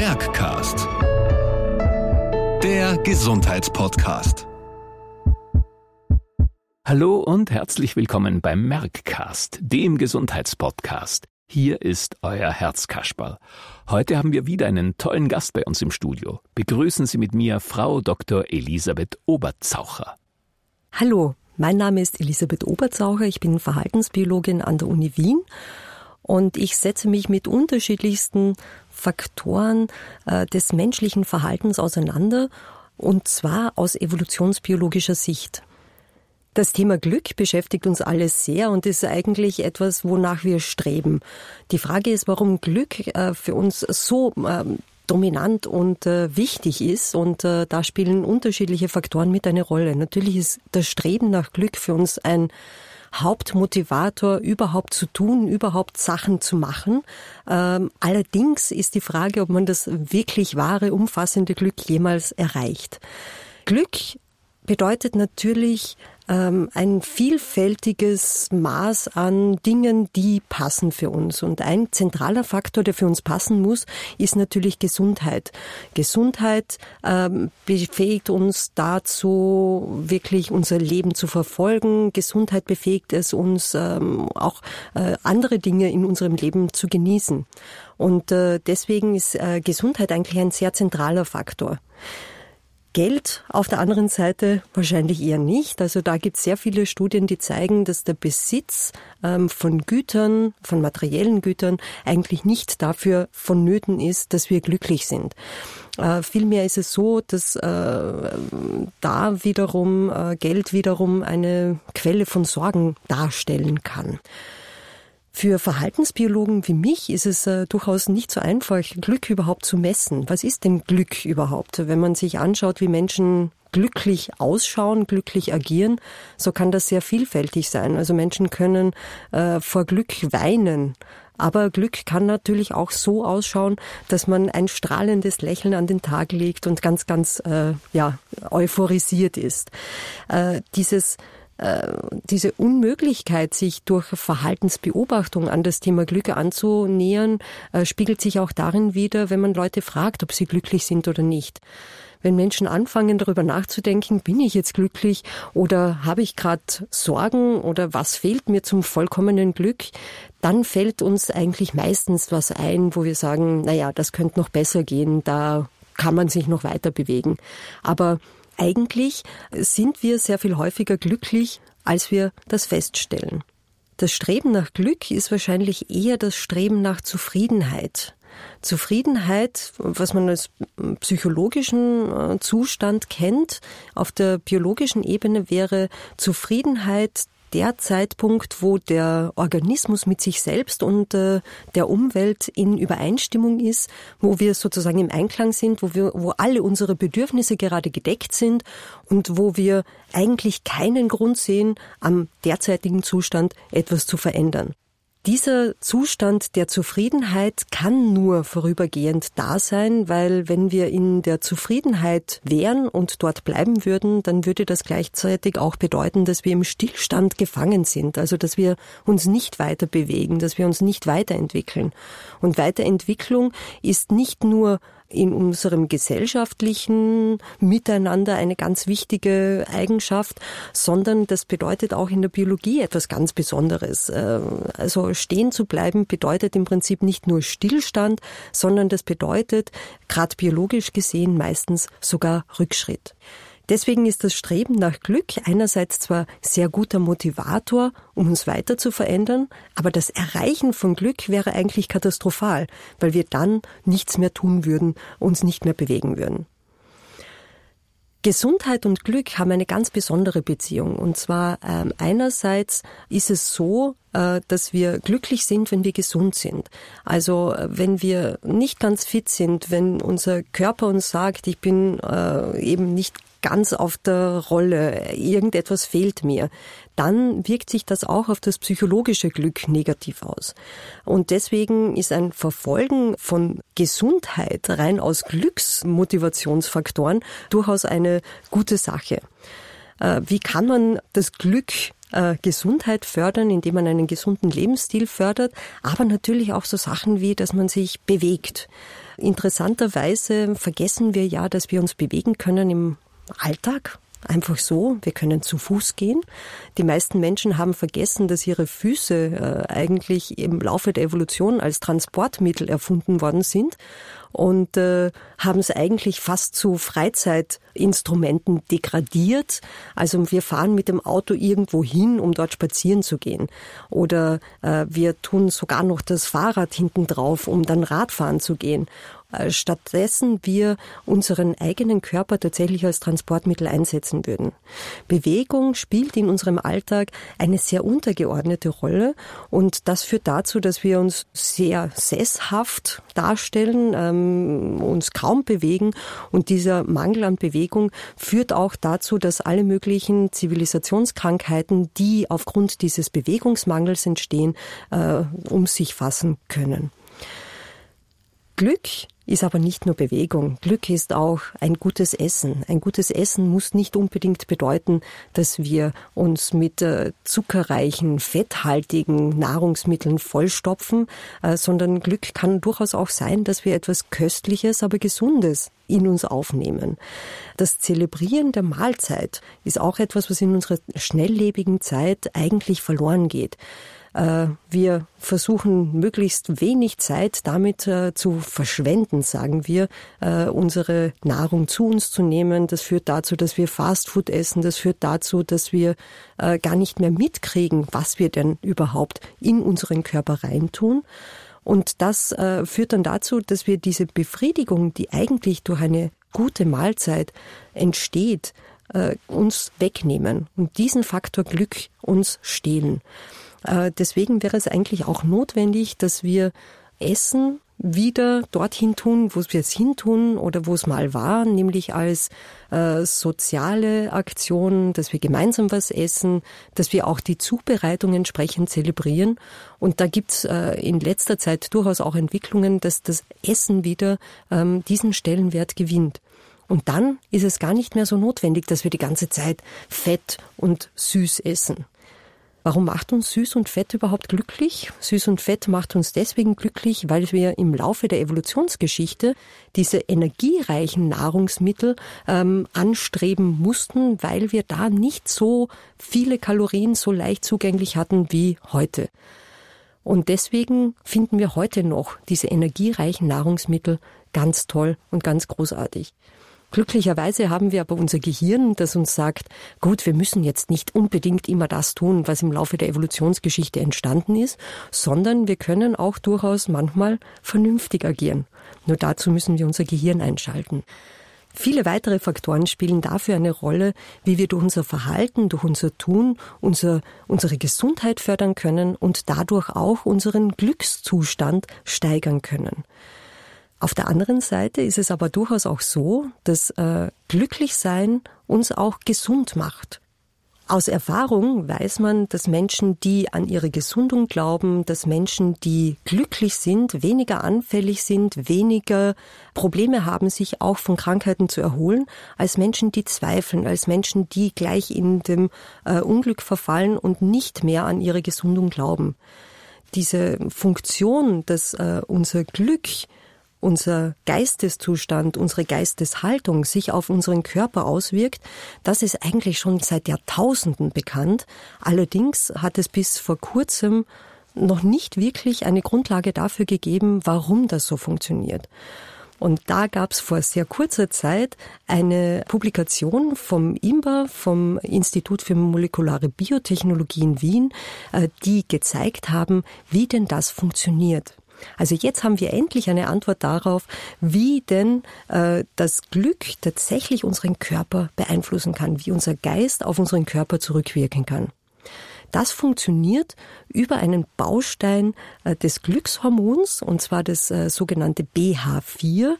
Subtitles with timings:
[0.00, 0.86] Merckcast.
[2.62, 4.46] Der Gesundheitspodcast.
[6.84, 11.26] Hallo und herzlich willkommen beim Merckcast, dem Gesundheitspodcast.
[11.48, 13.38] Hier ist euer Herzkasperl.
[13.90, 16.42] Heute haben wir wieder einen tollen Gast bei uns im Studio.
[16.54, 18.44] Begrüßen Sie mit mir Frau Dr.
[18.52, 20.14] Elisabeth Oberzaucher.
[20.92, 23.24] Hallo, mein Name ist Elisabeth Oberzaucher.
[23.24, 25.42] Ich bin Verhaltensbiologin an der Uni Wien
[26.28, 28.52] und ich setze mich mit unterschiedlichsten
[28.98, 29.86] Faktoren
[30.26, 32.48] äh, des menschlichen Verhaltens auseinander
[32.96, 35.62] und zwar aus evolutionsbiologischer Sicht.
[36.54, 41.20] Das Thema Glück beschäftigt uns alle sehr und ist eigentlich etwas, wonach wir streben.
[41.70, 47.14] Die Frage ist, warum Glück äh, für uns so ähm, dominant und äh, wichtig ist.
[47.14, 49.94] Und äh, da spielen unterschiedliche Faktoren mit eine Rolle.
[49.94, 52.50] Natürlich ist das Streben nach Glück für uns ein
[53.14, 57.02] Hauptmotivator, überhaupt zu tun, überhaupt Sachen zu machen.
[57.48, 63.00] Ähm, allerdings ist die Frage, ob man das wirklich wahre, umfassende Glück jemals erreicht.
[63.64, 63.96] Glück
[64.64, 65.96] bedeutet natürlich
[66.28, 71.42] ähm, ein vielfältiges Maß an Dingen, die passen für uns.
[71.42, 73.86] Und ein zentraler Faktor, der für uns passen muss,
[74.18, 75.52] ist natürlich Gesundheit.
[75.94, 82.12] Gesundheit ähm, befähigt uns dazu, wirklich unser Leben zu verfolgen.
[82.12, 84.62] Gesundheit befähigt es uns, ähm, auch
[84.94, 87.46] äh, andere Dinge in unserem Leben zu genießen.
[87.96, 91.78] Und äh, deswegen ist äh, Gesundheit eigentlich ein sehr zentraler Faktor.
[92.92, 95.80] Geld auf der anderen Seite wahrscheinlich eher nicht.
[95.80, 100.54] Also da gibt es sehr viele Studien, die zeigen, dass der Besitz ähm, von Gütern,
[100.62, 105.34] von materiellen Gütern eigentlich nicht dafür vonnöten ist, dass wir glücklich sind.
[105.98, 107.60] Äh, vielmehr ist es so, dass äh,
[109.00, 114.18] da wiederum äh, Geld wiederum eine Quelle von Sorgen darstellen kann.
[115.40, 120.28] Für Verhaltensbiologen wie mich ist es äh, durchaus nicht so einfach, Glück überhaupt zu messen.
[120.28, 121.86] Was ist denn Glück überhaupt?
[121.86, 126.00] Wenn man sich anschaut, wie Menschen glücklich ausschauen, glücklich agieren,
[126.36, 127.94] so kann das sehr vielfältig sein.
[127.96, 128.94] Also Menschen können
[129.30, 130.94] äh, vor Glück weinen.
[131.36, 133.76] Aber Glück kann natürlich auch so ausschauen,
[134.08, 138.18] dass man ein strahlendes Lächeln an den Tag legt und ganz, ganz äh, ja,
[138.50, 139.70] euphorisiert ist.
[140.26, 141.16] Äh, dieses
[142.30, 147.38] diese Unmöglichkeit, sich durch Verhaltensbeobachtung an das Thema Glück anzunähern,
[147.72, 151.22] äh, spiegelt sich auch darin wider, wenn man Leute fragt, ob sie glücklich sind oder
[151.22, 151.60] nicht.
[152.20, 155.22] Wenn Menschen anfangen, darüber nachzudenken, bin ich jetzt glücklich
[155.54, 159.84] oder habe ich gerade Sorgen oder was fehlt mir zum vollkommenen Glück,
[160.40, 164.82] dann fällt uns eigentlich meistens was ein, wo wir sagen, naja, das könnte noch besser
[164.82, 167.36] gehen, da kann man sich noch weiter bewegen.
[167.82, 168.18] Aber
[168.58, 173.42] eigentlich sind wir sehr viel häufiger glücklich, als wir das feststellen.
[173.96, 178.14] Das Streben nach Glück ist wahrscheinlich eher das Streben nach Zufriedenheit.
[178.62, 180.50] Zufriedenheit, was man als
[181.00, 183.60] psychologischen äh, Zustand kennt,
[183.94, 191.14] auf der biologischen Ebene wäre Zufriedenheit der Zeitpunkt, wo der Organismus mit sich selbst und
[191.14, 191.40] äh,
[191.74, 196.62] der Umwelt in Übereinstimmung ist, wo wir sozusagen im Einklang sind, wo wir, wo alle
[196.62, 198.64] unsere Bedürfnisse gerade gedeckt sind
[199.06, 204.74] und wo wir eigentlich keinen Grund sehen, am derzeitigen Zustand etwas zu verändern.
[205.28, 212.40] Dieser Zustand der Zufriedenheit kann nur vorübergehend da sein, weil wenn wir in der Zufriedenheit
[212.44, 217.36] wären und dort bleiben würden, dann würde das gleichzeitig auch bedeuten, dass wir im Stillstand
[217.36, 221.92] gefangen sind, also dass wir uns nicht weiter bewegen, dass wir uns nicht weiterentwickeln.
[222.40, 223.52] Und Weiterentwicklung
[223.82, 230.40] ist nicht nur in unserem gesellschaftlichen Miteinander eine ganz wichtige Eigenschaft,
[230.72, 234.10] sondern das bedeutet auch in der Biologie etwas ganz Besonderes.
[234.10, 234.40] Äh,
[234.76, 238.20] also stehen zu bleiben bedeutet im Prinzip nicht nur Stillstand,
[238.52, 239.70] sondern das bedeutet,
[240.08, 243.14] gerade biologisch gesehen, meistens sogar Rückschritt.
[243.68, 248.90] Deswegen ist das Streben nach Glück einerseits zwar sehr guter Motivator, um uns weiter zu
[248.90, 252.66] verändern, aber das Erreichen von Glück wäre eigentlich katastrophal,
[252.98, 256.46] weil wir dann nichts mehr tun würden, uns nicht mehr bewegen würden.
[258.22, 260.96] Gesundheit und Glück haben eine ganz besondere Beziehung.
[260.96, 266.34] Und zwar ähm, einerseits ist es so, äh, dass wir glücklich sind, wenn wir gesund
[266.34, 266.68] sind.
[267.04, 272.00] Also äh, wenn wir nicht ganz fit sind, wenn unser Körper uns sagt, ich bin
[272.00, 276.50] äh, eben nicht ganz auf der Rolle, irgendetwas fehlt mir,
[276.96, 280.54] dann wirkt sich das auch auf das psychologische Glück negativ aus.
[281.04, 287.20] Und deswegen ist ein Verfolgen von Gesundheit rein aus Glücksmotivationsfaktoren
[287.50, 288.20] durchaus eine
[288.50, 289.20] gute Sache.
[290.00, 291.72] Äh, wie kann man das Glück
[292.12, 295.52] äh, Gesundheit fördern, indem man einen gesunden Lebensstil fördert,
[295.82, 298.68] aber natürlich auch so Sachen wie, dass man sich bewegt.
[299.16, 302.96] Interessanterweise vergessen wir ja, dass wir uns bewegen können im
[303.38, 303.98] Alltag.
[304.26, 306.20] Einfach so, wir können zu Fuß gehen.
[306.76, 311.78] Die meisten Menschen haben vergessen, dass ihre Füße äh, eigentlich im Laufe der Evolution als
[311.78, 313.76] Transportmittel erfunden worden sind
[314.32, 319.60] und äh, haben es eigentlich fast zu Freizeitinstrumenten degradiert.
[319.94, 323.46] Also wir fahren mit dem Auto irgendwo hin, um dort spazieren zu gehen.
[323.88, 328.86] Oder äh, wir tun sogar noch das Fahrrad hinten drauf, um dann Radfahren zu gehen.
[329.30, 334.52] Äh, stattdessen wir unseren eigenen Körper tatsächlich als Transportmittel einsetzen würden.
[335.06, 339.14] Bewegung spielt in unserem Alltag eine sehr untergeordnete Rolle
[339.50, 345.90] und das führt dazu, dass wir uns sehr sesshaft darstellen, ähm, uns kaum bewegen
[346.30, 353.10] und dieser Mangel an Bewegung führt auch dazu, dass alle möglichen Zivilisationskrankheiten, die aufgrund dieses
[353.10, 354.56] Bewegungsmangels entstehen,
[354.90, 356.90] äh, um sich fassen können.
[358.58, 358.88] Glück
[359.24, 360.58] ist aber nicht nur Bewegung.
[360.60, 362.64] Glück ist auch ein gutes Essen.
[362.66, 365.00] Ein gutes Essen muss nicht unbedingt bedeuten,
[365.32, 371.06] dass wir uns mit äh, zuckerreichen, fetthaltigen Nahrungsmitteln vollstopfen,
[371.40, 376.24] äh, sondern Glück kann durchaus auch sein, dass wir etwas Köstliches, aber Gesundes in uns
[376.24, 376.96] aufnehmen.
[377.56, 383.56] Das Zelebrieren der Mahlzeit ist auch etwas, was in unserer schnelllebigen Zeit eigentlich verloren geht.
[384.18, 389.88] Äh, wir versuchen möglichst wenig Zeit damit äh, zu verschwenden, sagen wir,
[390.20, 392.66] äh, unsere Nahrung zu uns zu nehmen.
[392.66, 394.60] Das führt dazu, dass wir Fastfood essen.
[394.60, 395.94] Das führt dazu, dass wir
[396.38, 401.02] gar nicht mehr mitkriegen, was wir denn überhaupt in unseren Körper reintun.
[401.64, 407.32] Und das führt dann dazu, dass wir diese Befriedigung, die eigentlich durch eine gute Mahlzeit
[407.74, 408.54] entsteht,
[409.26, 413.00] uns wegnehmen und diesen Faktor Glück uns stehlen.
[413.64, 416.52] Äh, deswegen wäre es eigentlich auch notwendig, dass wir
[416.98, 422.28] Essen wieder dorthin tun, wo wir es hintun oder wo es mal war, nämlich als
[422.70, 426.42] äh, soziale Aktion, dass wir gemeinsam was essen,
[426.74, 429.38] dass wir auch die Zubereitung entsprechend zelebrieren.
[429.78, 434.18] Und da gibt's äh, in letzter Zeit durchaus auch Entwicklungen, dass das Essen wieder
[434.50, 436.20] ähm, diesen Stellenwert gewinnt.
[436.66, 440.38] Und dann ist es gar nicht mehr so notwendig, dass wir die ganze Zeit fett
[440.56, 441.86] und süß essen.
[442.68, 444.92] Warum macht uns Süß und Fett überhaupt glücklich?
[445.00, 449.34] Süß und Fett macht uns deswegen glücklich, weil wir im Laufe der Evolutionsgeschichte
[449.74, 455.68] diese energiereichen Nahrungsmittel ähm, anstreben mussten, weil wir da nicht so
[455.98, 459.08] viele Kalorien so leicht zugänglich hatten wie heute.
[460.04, 463.98] Und deswegen finden wir heute noch diese energiereichen Nahrungsmittel
[464.34, 466.12] ganz toll und ganz großartig.
[466.70, 469.48] Glücklicherweise haben wir aber unser Gehirn, das uns sagt,
[469.80, 474.36] gut, wir müssen jetzt nicht unbedingt immer das tun, was im Laufe der Evolutionsgeschichte entstanden
[474.36, 474.58] ist,
[474.90, 478.46] sondern wir können auch durchaus manchmal vernünftig agieren.
[478.86, 480.84] Nur dazu müssen wir unser Gehirn einschalten.
[481.54, 486.38] Viele weitere Faktoren spielen dafür eine Rolle, wie wir durch unser Verhalten, durch unser Tun
[486.60, 492.84] unser, unsere Gesundheit fördern können und dadurch auch unseren Glückszustand steigern können.
[493.80, 499.00] Auf der anderen Seite ist es aber durchaus auch so, dass äh, Glücklichsein uns auch
[499.04, 500.00] gesund macht.
[500.70, 506.56] Aus Erfahrung weiß man, dass Menschen, die an ihre Gesundung glauben, dass Menschen, die glücklich
[506.56, 509.14] sind, weniger anfällig sind, weniger
[509.54, 512.04] Probleme haben, sich auch von Krankheiten zu erholen,
[512.36, 515.48] als Menschen, die zweifeln, als Menschen, die gleich in dem
[515.86, 519.16] äh, Unglück verfallen und nicht mehr an ihre Gesundung glauben.
[519.94, 522.88] Diese Funktion, dass äh, unser Glück
[523.60, 528.40] unser Geisteszustand, unsere Geisteshaltung sich auf unseren Körper auswirkt,
[528.82, 531.46] das ist eigentlich schon seit Jahrtausenden bekannt.
[531.80, 534.04] Allerdings hat es bis vor kurzem
[534.54, 538.68] noch nicht wirklich eine Grundlage dafür gegeben, warum das so funktioniert.
[539.38, 545.54] Und da gab es vor sehr kurzer Zeit eine Publikation vom IMBA, vom Institut für
[545.54, 547.72] molekulare Biotechnologie in Wien,
[548.12, 551.36] äh, die gezeigt haben, wie denn das funktioniert.
[551.76, 553.86] Also jetzt haben wir endlich eine Antwort darauf,
[554.20, 560.24] wie denn äh, das Glück tatsächlich unseren Körper beeinflussen kann, wie unser Geist auf unseren
[560.24, 561.48] Körper zurückwirken kann.
[562.30, 563.36] Das funktioniert
[563.68, 569.34] über einen Baustein äh, des Glückshormons, und zwar das äh, sogenannte BH4.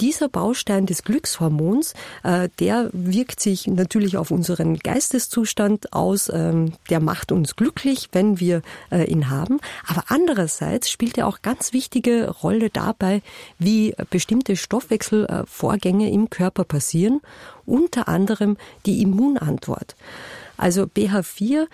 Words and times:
Dieser 0.00 0.28
Baustein 0.28 0.86
des 0.86 1.02
Glückshormons, 1.02 1.92
äh, 2.22 2.48
der 2.58 2.88
wirkt 2.94 3.40
sich 3.40 3.66
natürlich 3.66 4.16
auf 4.16 4.30
unseren 4.30 4.78
Geisteszustand 4.78 5.92
aus. 5.92 6.30
Ähm, 6.32 6.72
der 6.88 7.00
macht 7.00 7.30
uns 7.30 7.56
glücklich, 7.56 8.08
wenn 8.12 8.40
wir 8.40 8.62
ihn 8.90 9.30
haben. 9.30 9.60
Aber 9.86 10.04
andererseits 10.08 10.90
spielt 10.90 11.18
er 11.18 11.26
auch 11.26 11.42
ganz 11.42 11.72
wichtige 11.72 12.30
Rolle 12.30 12.70
dabei, 12.70 13.22
wie 13.58 13.94
bestimmte 14.10 14.56
Stoffwechselvorgänge 14.56 16.10
im 16.10 16.30
Körper 16.30 16.64
passieren. 16.64 17.20
Unter 17.66 18.08
anderem 18.08 18.56
die 18.86 19.02
Immunantwort. 19.02 19.96
Also 20.56 20.82
BH4 20.82 21.66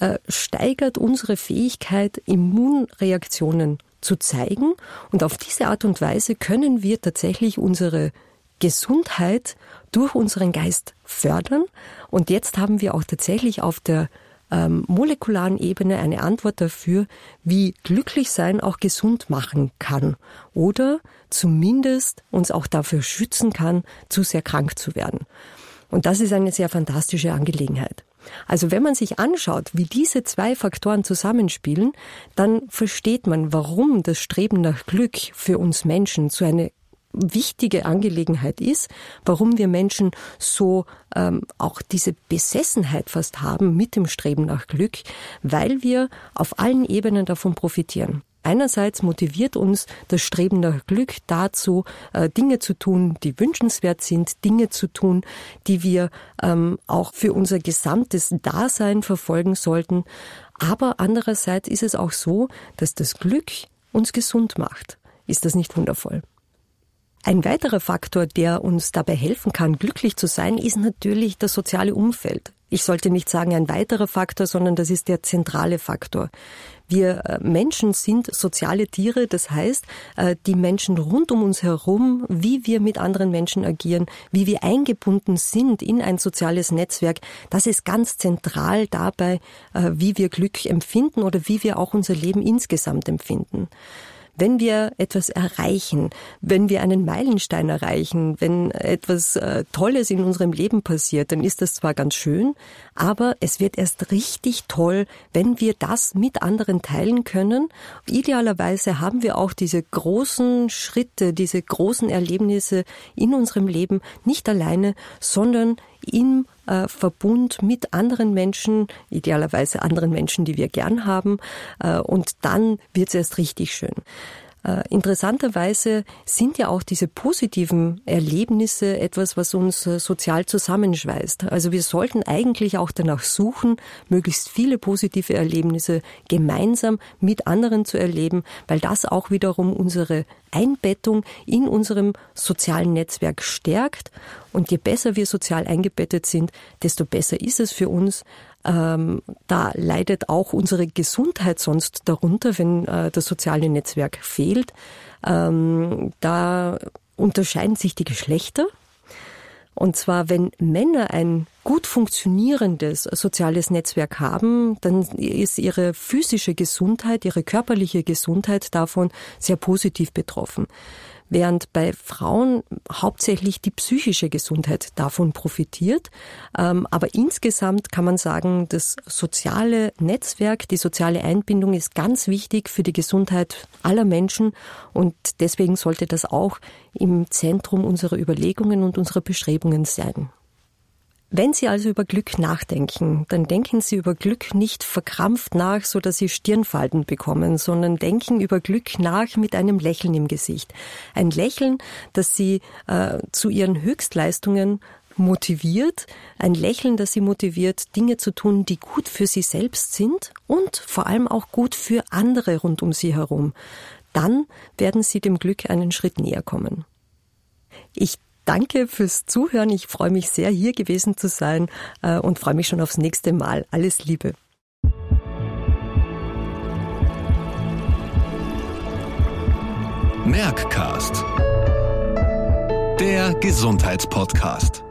äh, 0.00 0.18
steigert 0.28 0.98
unsere 0.98 1.36
Fähigkeit, 1.36 2.18
Immunreaktionen 2.26 3.78
zu 4.00 4.16
zeigen. 4.16 4.74
Und 5.12 5.22
auf 5.22 5.38
diese 5.38 5.66
Art 5.66 5.84
und 5.84 6.00
Weise 6.00 6.34
können 6.34 6.82
wir 6.82 7.00
tatsächlich 7.00 7.58
unsere 7.58 8.12
Gesundheit 8.58 9.56
durch 9.92 10.14
unseren 10.14 10.52
Geist 10.52 10.94
fördern. 11.04 11.64
Und 12.10 12.30
jetzt 12.30 12.58
haben 12.58 12.80
wir 12.80 12.94
auch 12.94 13.04
tatsächlich 13.04 13.62
auf 13.62 13.80
der 13.80 14.08
ähm, 14.50 14.84
molekularen 14.86 15.58
Ebene 15.58 15.98
eine 15.98 16.22
Antwort 16.22 16.60
dafür, 16.60 17.06
wie 17.42 17.74
glücklich 17.82 18.30
sein 18.30 18.60
auch 18.60 18.78
gesund 18.78 19.30
machen 19.30 19.72
kann 19.78 20.16
oder 20.52 21.00
zumindest 21.30 22.22
uns 22.30 22.50
auch 22.50 22.66
dafür 22.66 23.02
schützen 23.02 23.52
kann, 23.52 23.82
zu 24.08 24.22
sehr 24.22 24.42
krank 24.42 24.78
zu 24.78 24.94
werden. 24.94 25.20
Und 25.90 26.06
das 26.06 26.20
ist 26.20 26.32
eine 26.32 26.52
sehr 26.52 26.68
fantastische 26.68 27.32
Angelegenheit. 27.32 28.04
Also 28.46 28.70
wenn 28.70 28.82
man 28.82 28.94
sich 28.94 29.18
anschaut, 29.18 29.70
wie 29.72 29.84
diese 29.84 30.24
zwei 30.24 30.54
Faktoren 30.56 31.04
zusammenspielen, 31.04 31.92
dann 32.34 32.62
versteht 32.68 33.26
man, 33.26 33.52
warum 33.52 34.02
das 34.02 34.18
Streben 34.18 34.60
nach 34.60 34.86
Glück 34.86 35.16
für 35.32 35.58
uns 35.58 35.84
Menschen 35.84 36.30
so 36.30 36.44
eine 36.44 36.70
wichtige 37.14 37.86
Angelegenheit 37.86 38.60
ist, 38.60 38.88
warum 39.24 39.56
wir 39.56 39.68
Menschen 39.68 40.10
so 40.38 40.84
ähm, 41.14 41.42
auch 41.58 41.80
diese 41.80 42.14
Besessenheit 42.28 43.08
fast 43.08 43.40
haben 43.40 43.76
mit 43.76 43.96
dem 43.96 44.06
Streben 44.06 44.44
nach 44.44 44.66
Glück, 44.66 44.98
weil 45.42 45.82
wir 45.82 46.08
auf 46.34 46.58
allen 46.58 46.84
Ebenen 46.84 47.24
davon 47.24 47.54
profitieren. 47.54 48.22
Einerseits 48.44 49.02
motiviert 49.02 49.56
uns 49.56 49.86
das 50.08 50.20
Streben 50.20 50.60
nach 50.60 50.86
Glück 50.86 51.16
dazu, 51.26 51.84
äh, 52.12 52.28
Dinge 52.28 52.58
zu 52.58 52.74
tun, 52.74 53.16
die 53.22 53.40
wünschenswert 53.40 54.02
sind, 54.02 54.44
Dinge 54.44 54.68
zu 54.68 54.86
tun, 54.86 55.22
die 55.66 55.82
wir 55.82 56.10
ähm, 56.42 56.78
auch 56.86 57.14
für 57.14 57.32
unser 57.32 57.58
gesamtes 57.58 58.34
Dasein 58.42 59.02
verfolgen 59.02 59.54
sollten. 59.54 60.04
Aber 60.58 60.96
andererseits 60.98 61.68
ist 61.68 61.82
es 61.82 61.94
auch 61.94 62.12
so, 62.12 62.48
dass 62.76 62.94
das 62.94 63.14
Glück 63.14 63.50
uns 63.92 64.12
gesund 64.12 64.58
macht. 64.58 64.98
Ist 65.26 65.44
das 65.44 65.54
nicht 65.54 65.76
wundervoll? 65.76 66.22
Ein 67.22 67.44
weiterer 67.44 67.80
Faktor, 67.80 68.26
der 68.26 68.62
uns 68.62 68.92
dabei 68.92 69.16
helfen 69.16 69.52
kann, 69.52 69.78
glücklich 69.78 70.16
zu 70.16 70.26
sein, 70.26 70.58
ist 70.58 70.76
natürlich 70.76 71.38
das 71.38 71.54
soziale 71.54 71.94
Umfeld. 71.94 72.52
Ich 72.70 72.82
sollte 72.82 73.10
nicht 73.10 73.28
sagen 73.28 73.54
ein 73.54 73.68
weiterer 73.68 74.08
Faktor, 74.08 74.46
sondern 74.46 74.74
das 74.74 74.90
ist 74.90 75.08
der 75.08 75.22
zentrale 75.22 75.78
Faktor. 75.78 76.30
Wir 76.88 77.24
äh, 77.24 77.38
Menschen 77.40 77.94
sind 77.94 78.34
soziale 78.34 78.86
Tiere, 78.86 79.26
das 79.26 79.50
heißt, 79.50 79.84
äh, 80.16 80.36
die 80.46 80.54
Menschen 80.54 80.98
rund 80.98 81.32
um 81.32 81.42
uns 81.42 81.62
herum, 81.62 82.26
wie 82.28 82.66
wir 82.66 82.80
mit 82.80 82.98
anderen 82.98 83.30
Menschen 83.30 83.64
agieren, 83.64 84.06
wie 84.32 84.46
wir 84.46 84.62
eingebunden 84.62 85.36
sind 85.36 85.82
in 85.82 86.02
ein 86.02 86.18
soziales 86.18 86.72
Netzwerk, 86.72 87.20
das 87.48 87.66
ist 87.66 87.84
ganz 87.84 88.18
zentral 88.18 88.86
dabei, 88.86 89.40
äh, 89.72 89.90
wie 89.94 90.18
wir 90.18 90.28
Glück 90.28 90.66
empfinden 90.66 91.22
oder 91.22 91.40
wie 91.44 91.62
wir 91.62 91.78
auch 91.78 91.94
unser 91.94 92.14
Leben 92.14 92.42
insgesamt 92.42 93.08
empfinden. 93.08 93.68
Wenn 94.36 94.58
wir 94.58 94.92
etwas 94.98 95.28
erreichen, 95.28 96.10
wenn 96.40 96.68
wir 96.68 96.82
einen 96.82 97.04
Meilenstein 97.04 97.68
erreichen, 97.68 98.40
wenn 98.40 98.70
etwas 98.72 99.36
äh, 99.36 99.64
Tolles 99.72 100.10
in 100.10 100.24
unserem 100.24 100.52
Leben 100.52 100.82
passiert, 100.82 101.32
dann 101.32 101.44
ist 101.44 101.62
das 101.62 101.74
zwar 101.74 101.94
ganz 101.94 102.14
schön, 102.14 102.54
aber 102.94 103.36
es 103.40 103.60
wird 103.60 103.78
erst 103.78 104.10
richtig 104.10 104.64
toll, 104.66 105.06
wenn 105.32 105.60
wir 105.60 105.74
das 105.78 106.14
mit 106.14 106.42
anderen 106.42 106.82
teilen 106.82 107.24
können. 107.24 107.68
Idealerweise 108.08 109.00
haben 109.00 109.22
wir 109.22 109.38
auch 109.38 109.52
diese 109.52 109.82
großen 109.82 110.68
Schritte, 110.70 111.32
diese 111.32 111.62
großen 111.62 112.10
Erlebnisse 112.10 112.84
in 113.14 113.34
unserem 113.34 113.68
Leben 113.68 114.00
nicht 114.24 114.48
alleine, 114.48 114.94
sondern 115.20 115.76
im 116.04 116.46
äh, 116.66 116.88
Verbund 116.88 117.62
mit 117.62 117.92
anderen 117.92 118.32
Menschen, 118.34 118.88
idealerweise 119.10 119.82
anderen 119.82 120.10
Menschen, 120.10 120.44
die 120.44 120.56
wir 120.56 120.68
gern 120.68 121.06
haben. 121.06 121.38
Äh, 121.80 121.98
und 121.98 122.32
dann 122.42 122.78
wird 122.92 123.08
es 123.08 123.14
erst 123.14 123.38
richtig 123.38 123.74
schön. 123.74 123.94
Äh, 124.64 124.82
interessanterweise 124.88 126.04
sind 126.24 126.56
ja 126.56 126.68
auch 126.68 126.82
diese 126.82 127.06
positiven 127.06 128.00
Erlebnisse 128.06 128.98
etwas, 128.98 129.36
was 129.36 129.52
uns 129.52 129.82
sozial 129.82 130.46
zusammenschweißt. 130.46 131.52
Also 131.52 131.70
wir 131.70 131.82
sollten 131.82 132.22
eigentlich 132.22 132.78
auch 132.78 132.90
danach 132.90 133.22
suchen, 133.22 133.76
möglichst 134.08 134.48
viele 134.48 134.78
positive 134.78 135.34
Erlebnisse 135.34 136.00
gemeinsam 136.28 136.98
mit 137.20 137.46
anderen 137.46 137.84
zu 137.84 137.98
erleben, 137.98 138.42
weil 138.66 138.80
das 138.80 139.04
auch 139.04 139.30
wiederum 139.30 139.74
unsere 139.74 140.24
Einbettung 140.54 141.24
in 141.46 141.68
unserem 141.68 142.12
sozialen 142.34 142.92
Netzwerk 142.92 143.42
stärkt. 143.42 144.10
Und 144.52 144.70
je 144.70 144.78
besser 144.78 145.16
wir 145.16 145.26
sozial 145.26 145.66
eingebettet 145.66 146.26
sind, 146.26 146.52
desto 146.82 147.04
besser 147.04 147.40
ist 147.40 147.60
es 147.60 147.72
für 147.72 147.88
uns, 147.88 148.24
ähm, 148.64 149.22
da 149.46 149.72
leidet 149.74 150.28
auch 150.28 150.52
unsere 150.52 150.86
Gesundheit 150.86 151.58
sonst 151.58 152.02
darunter, 152.06 152.56
wenn 152.58 152.86
äh, 152.86 153.10
das 153.10 153.26
soziale 153.26 153.68
Netzwerk 153.68 154.18
fehlt. 154.22 154.72
Ähm, 155.26 156.12
da 156.20 156.78
unterscheiden 157.16 157.76
sich 157.76 157.94
die 157.94 158.04
Geschlechter. 158.04 158.66
Und 159.74 159.96
zwar, 159.96 160.28
wenn 160.28 160.50
Männer 160.58 161.10
ein 161.10 161.46
gut 161.64 161.86
funktionierendes 161.86 163.04
soziales 163.04 163.70
Netzwerk 163.70 164.20
haben, 164.20 164.76
dann 164.80 165.02
ist 165.02 165.58
ihre 165.58 165.94
physische 165.94 166.54
Gesundheit, 166.54 167.24
ihre 167.24 167.42
körperliche 167.42 168.02
Gesundheit 168.04 168.74
davon 168.74 169.10
sehr 169.38 169.56
positiv 169.56 170.12
betroffen 170.12 170.66
während 171.28 171.72
bei 171.72 171.92
Frauen 171.92 172.62
hauptsächlich 172.90 173.60
die 173.60 173.70
psychische 173.70 174.28
Gesundheit 174.28 174.88
davon 174.96 175.32
profitiert. 175.32 176.10
Ähm, 176.56 176.86
aber 176.90 177.14
insgesamt 177.14 177.90
kann 177.90 178.04
man 178.04 178.18
sagen, 178.18 178.66
das 178.68 178.96
soziale 179.06 179.92
Netzwerk, 179.98 180.68
die 180.68 180.76
soziale 180.76 181.22
Einbindung 181.22 181.74
ist 181.74 181.94
ganz 181.94 182.28
wichtig 182.28 182.68
für 182.68 182.82
die 182.82 182.92
Gesundheit 182.92 183.68
aller 183.82 184.04
Menschen 184.04 184.52
und 184.92 185.14
deswegen 185.40 185.76
sollte 185.76 186.06
das 186.06 186.24
auch 186.24 186.58
im 186.92 187.30
Zentrum 187.30 187.84
unserer 187.84 188.16
Überlegungen 188.16 188.82
und 188.82 188.98
unserer 188.98 189.20
Bestrebungen 189.20 189.84
sein. 189.84 190.30
Wenn 191.36 191.52
Sie 191.52 191.66
also 191.66 191.88
über 191.88 192.04
Glück 192.04 192.38
nachdenken, 192.38 193.26
dann 193.28 193.46
denken 193.48 193.80
Sie 193.80 193.96
über 193.96 194.14
Glück 194.14 194.54
nicht 194.54 194.84
verkrampft 194.84 195.56
nach, 195.56 195.84
so 195.84 195.98
dass 195.98 196.18
Sie 196.18 196.28
Stirnfalten 196.28 197.06
bekommen, 197.06 197.58
sondern 197.58 197.96
denken 197.96 198.40
über 198.40 198.60
Glück 198.60 199.00
nach 199.00 199.36
mit 199.36 199.56
einem 199.56 199.80
Lächeln 199.80 200.14
im 200.14 200.28
Gesicht. 200.28 200.72
Ein 201.12 201.32
Lächeln, 201.32 201.78
das 202.12 202.36
Sie 202.36 202.60
äh, 202.86 203.18
zu 203.32 203.48
Ihren 203.48 203.82
Höchstleistungen 203.82 204.78
motiviert, 205.16 206.06
ein 206.38 206.54
Lächeln, 206.54 206.96
das 206.96 207.12
sie 207.12 207.20
motiviert, 207.20 207.96
Dinge 207.96 208.16
zu 208.16 208.32
tun, 208.32 208.64
die 208.64 208.78
gut 208.78 209.08
für 209.08 209.26
sie 209.26 209.42
selbst 209.42 209.94
sind 209.94 210.32
und 210.46 210.76
vor 210.76 211.08
allem 211.08 211.26
auch 211.26 211.50
gut 211.50 211.74
für 211.74 212.04
andere 212.10 212.58
rund 212.58 212.80
um 212.80 212.92
sie 212.92 213.12
herum. 213.12 213.54
Dann 214.12 214.46
werden 214.78 215.02
sie 215.02 215.20
dem 215.20 215.40
Glück 215.40 215.68
einen 215.68 215.90
Schritt 215.90 216.18
näher 216.18 216.42
kommen. 216.42 216.84
Ich 217.94 218.18
Danke 218.44 218.86
fürs 218.86 219.26
Zuhören. 219.26 219.70
Ich 219.70 219.86
freue 219.86 220.10
mich 220.10 220.28
sehr, 220.30 220.50
hier 220.50 220.72
gewesen 220.72 221.16
zu 221.16 221.28
sein 221.28 221.68
äh, 222.02 222.18
und 222.18 222.38
freue 222.38 222.54
mich 222.54 222.68
schon 222.68 222.80
aufs 222.80 222.98
nächste 222.98 223.32
Mal. 223.32 223.66
Alles 223.70 224.04
Liebe. 224.04 224.34
Merckcast. 230.24 231.24
Der 233.00 233.34
Gesundheitspodcast. 233.40 234.83